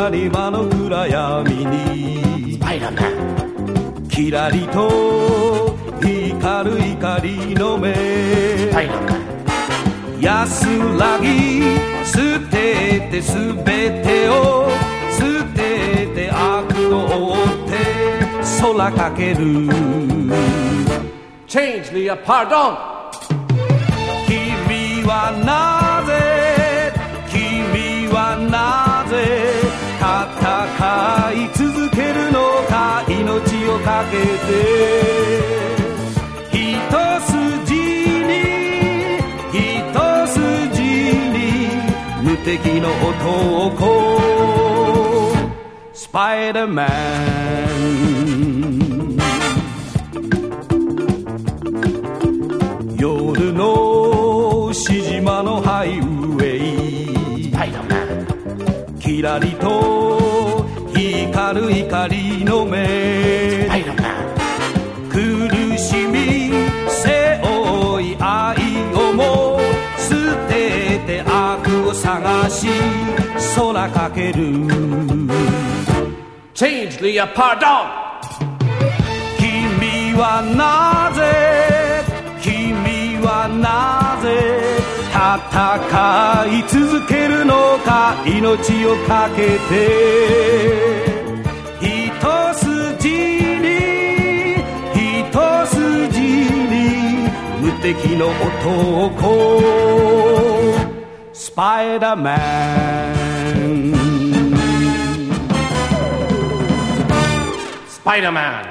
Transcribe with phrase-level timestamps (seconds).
[0.00, 2.58] 谷間の暗闇に。
[4.08, 7.92] キラリと光る光の目。
[10.18, 10.66] 安
[10.98, 11.60] らぎ
[12.06, 14.70] 捨ててすべてを
[15.12, 17.76] 捨てて悪を追って
[18.62, 19.36] 空かける。
[21.46, 22.24] チェンジ・リア me ン
[24.26, 25.89] 君は何
[42.58, 44.20] 敵の男
[45.92, 46.88] スパイダーマン。
[52.96, 56.60] 夜のし島のハイウェイ。
[58.98, 63.49] キラリと光る光の目。
[74.20, 74.42] ける。
[76.52, 77.88] Change the pardon
[79.38, 81.20] 君はなぜ
[82.42, 82.52] 君
[83.24, 84.28] はなぜ
[85.10, 85.18] 戦
[86.58, 89.78] い続けるのか命をかけて。
[91.80, 91.88] 一
[92.54, 93.08] 筋
[93.64, 93.68] に
[94.92, 95.32] 一
[95.66, 96.76] 筋に
[97.62, 99.62] 無敵の男
[101.32, 102.36] スパイダーマ
[103.16, 103.19] ン
[108.02, 108.66] Spider-Man.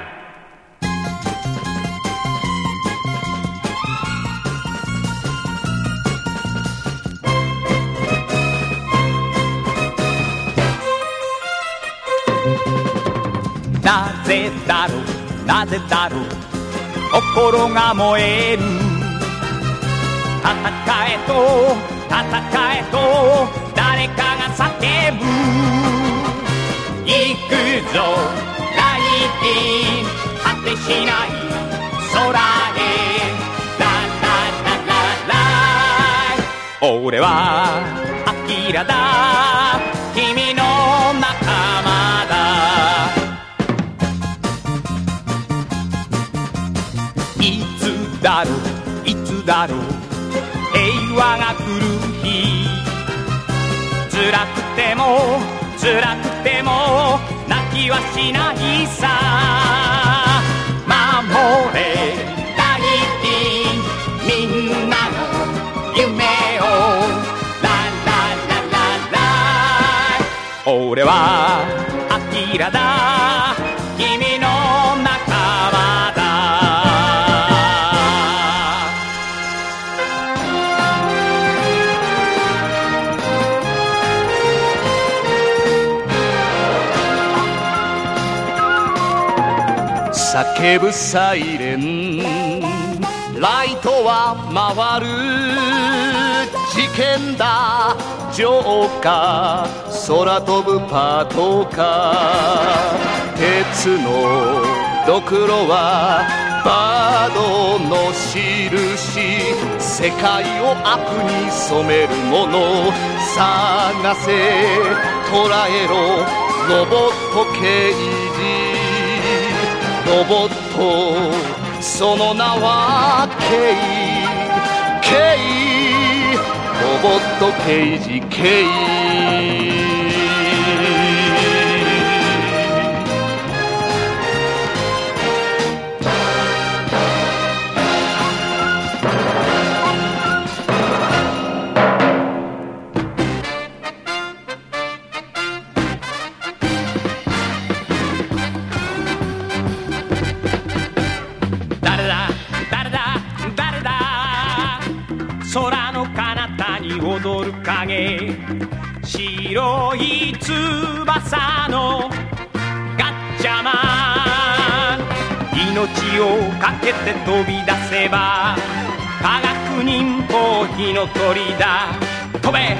[13.82, 16.24] なぜだろうなぜだろう
[17.10, 18.62] 心が燃える
[20.42, 20.50] 戦
[21.06, 21.32] えと
[22.10, 22.18] 戦
[22.76, 24.62] えと誰かが叫
[25.18, 25.24] ぶ。
[27.04, 27.12] 行
[27.48, 27.50] く
[27.92, 27.98] ぞ
[28.76, 29.00] ライ
[29.40, 30.06] ティン
[30.38, 31.28] 果てしない。
[32.14, 32.80] 空へ
[33.80, 33.82] ラ
[34.22, 34.24] ラ
[34.64, 34.94] ララ
[35.26, 35.34] ラ
[36.80, 37.26] イ俺は
[38.26, 38.94] アキラだ。
[40.14, 40.62] 君の
[41.18, 41.34] 仲
[41.82, 41.90] 間
[42.30, 42.32] だ。
[47.40, 47.44] い
[47.80, 47.82] つ
[48.22, 49.89] だろういつだろう。
[55.80, 57.18] 辛くても
[57.48, 59.08] 泣きはしないさ。
[60.84, 60.92] 守
[61.74, 61.78] れ
[62.54, 62.60] 大
[63.22, 63.24] 地
[64.26, 64.30] み
[64.68, 65.16] んなの
[65.96, 66.22] 夢
[66.60, 66.62] を。
[67.62, 67.66] ラ
[68.04, 68.10] ラ
[68.46, 68.76] ララ
[69.10, 71.10] ラ俺は
[72.10, 72.99] アキラだ。
[90.40, 92.18] 叫ぶサイレン。
[93.38, 95.06] ライトは回る
[96.72, 97.94] 事件だ。
[98.32, 103.36] ジョーカー空飛ぶパトカー。
[103.36, 104.64] 鉄の
[105.06, 106.24] ドクロは
[106.64, 108.80] バードの印。
[109.78, 112.90] 世界を悪に染めるもの。
[113.36, 114.32] 探せ
[115.28, 115.36] 捉
[115.68, 116.24] えろ。
[116.66, 118.69] ロボット刑事。
[120.10, 123.78] ロボットその名はケイ。
[125.00, 125.08] ケ
[125.38, 126.34] イ。
[126.82, 128.99] ロボット刑事ケイ。
[156.00, 158.32] の彼方に踊る影。
[159.02, 162.08] 白い翼の
[162.96, 163.70] ガッチャマ
[164.96, 165.00] ン。
[165.52, 166.24] 命を
[166.58, 168.56] かけて飛び出せば
[169.20, 171.88] 科学忍法火の鳥だ。
[172.40, 172.76] 飛べ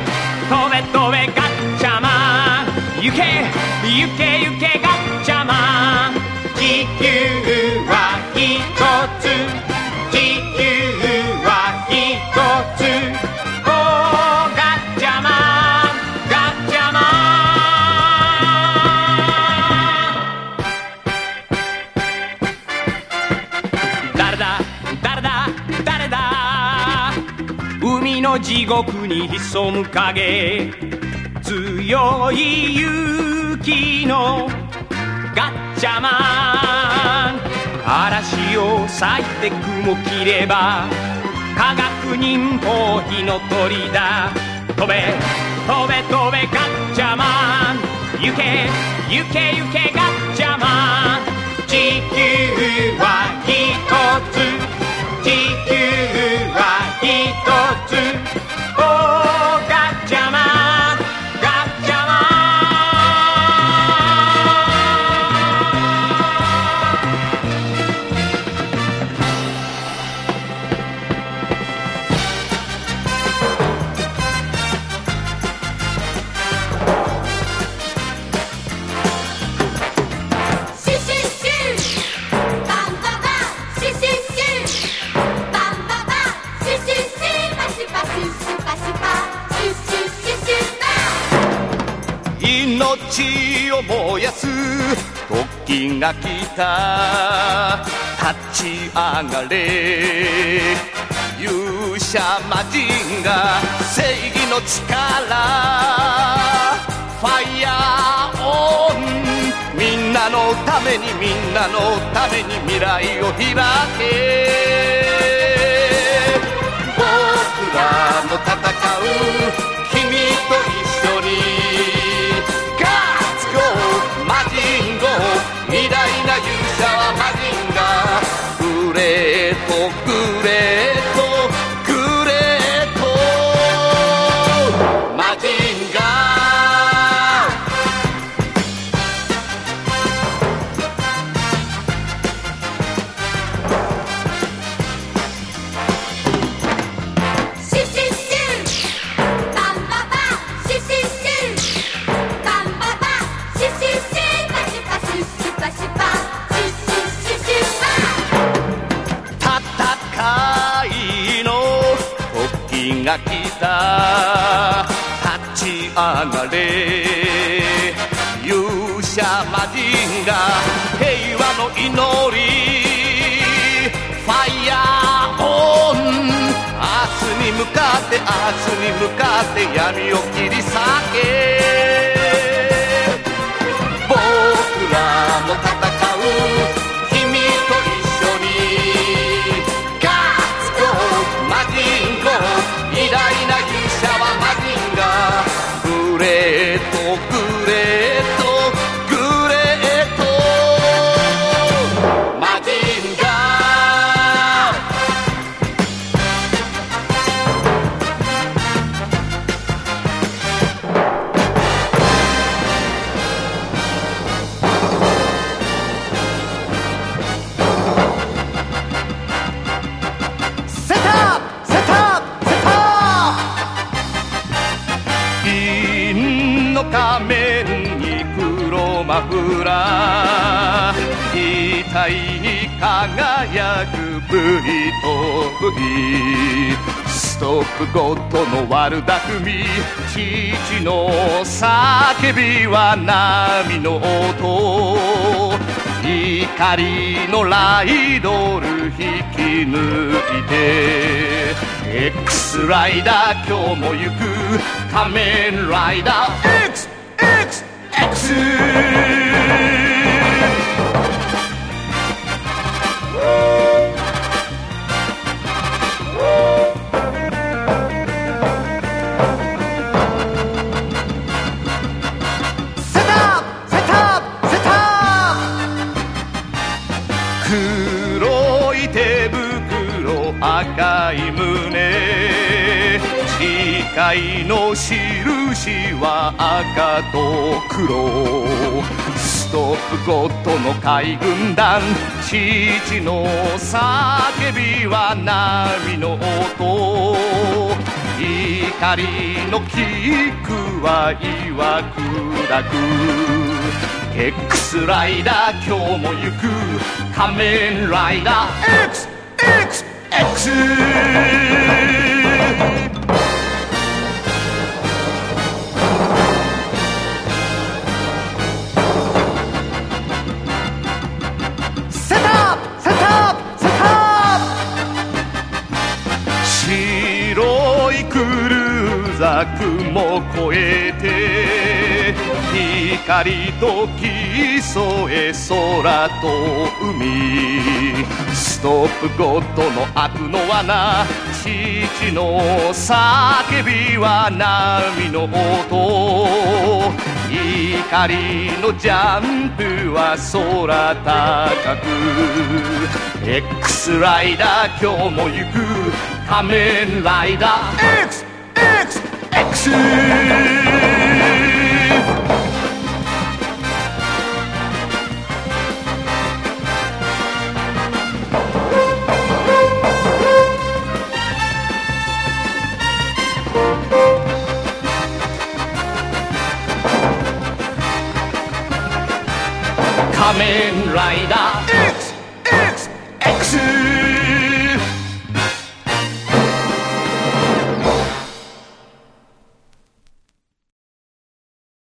[0.48, 3.02] 飛べ飛べガッチャマン。
[3.02, 3.44] 行け
[3.86, 4.69] 行け行け。
[28.30, 30.72] の地獄に潜む影。
[31.42, 34.48] 強い勇気の
[35.34, 36.10] ガッチャマ
[37.34, 37.40] ン。
[37.84, 40.86] 嵐を裂いて雲切れば
[41.56, 44.30] 科学忍法火の鳥だ。
[44.76, 45.12] 飛べ
[45.66, 47.24] 飛べ飛べガッチャマ
[47.74, 47.80] ン。
[48.20, 48.70] 行け
[49.08, 51.20] 行け行けガッチャマン。
[51.66, 53.02] 地球は
[53.44, 53.50] 一
[54.30, 54.38] つ。
[55.24, 55.26] 地
[55.66, 55.74] 球
[56.54, 56.60] は
[57.02, 57.39] 一つ。
[92.96, 94.48] 命を燃やす
[95.28, 97.84] 時が来た。
[98.52, 100.74] 立ち上がれ。
[101.38, 103.60] 勇者魔人が
[103.94, 104.90] 正義の力。
[107.20, 109.00] ファイヤーオン。
[109.78, 113.54] みんなのためにみんなのために未来を開
[113.98, 114.02] け。
[116.96, 117.06] 僕
[117.76, 117.80] ら
[118.28, 119.06] の戦う。
[119.92, 120.10] 君
[120.48, 121.59] と一緒に。
[126.40, 126.48] 勇
[126.78, 128.92] 者はマジンガー。
[128.92, 129.54] グレー
[163.10, 164.86] が来た。
[165.54, 166.58] 立ち上がれ。
[168.44, 169.82] 勇者魔人
[170.24, 170.30] が
[170.98, 171.90] 平和の祈
[172.36, 172.40] り。
[174.24, 175.44] ファイヤーオ
[175.92, 178.24] ン明日に向かって明
[178.62, 180.70] 日に向かって闇を切り裂
[181.12, 181.49] け。
[229.30, 235.80] 黒マフラー痛い輝く V と V
[237.06, 239.64] ストップごとの悪巧み。
[240.08, 241.08] 父の
[241.44, 245.48] 叫びは波の音。
[246.02, 248.92] 怒りのライドル引
[249.32, 251.54] き抜いて。
[251.92, 254.20] X ライダー今日も行く。
[254.92, 256.66] 仮面ライダー。
[256.68, 256.79] X
[258.30, 258.60] 去。
[284.00, 288.46] いの印は赤と黒
[289.14, 291.82] ストップごとの海軍団
[292.22, 293.26] 父の
[293.58, 297.14] 叫びは波の音
[298.18, 299.04] 怒り
[299.50, 300.52] のキック
[300.82, 302.72] は岩砕く
[304.18, 306.48] X ライダー今日も行く
[307.14, 308.50] 仮面ライダー
[310.08, 312.99] XXX
[329.46, 332.14] 雲越えて
[333.04, 336.24] 光と競え空と
[336.82, 338.04] 海。
[338.34, 341.06] ストップゴッドの悪の罠
[341.42, 342.40] 父の
[342.72, 346.90] 叫びは波の音。
[347.30, 351.86] 光のジャンプは空高く。
[353.26, 355.58] X ライダー今日も行く。
[356.28, 358.04] 仮面ライダー。
[358.04, 358.29] X!
[359.48, 360.69] 仮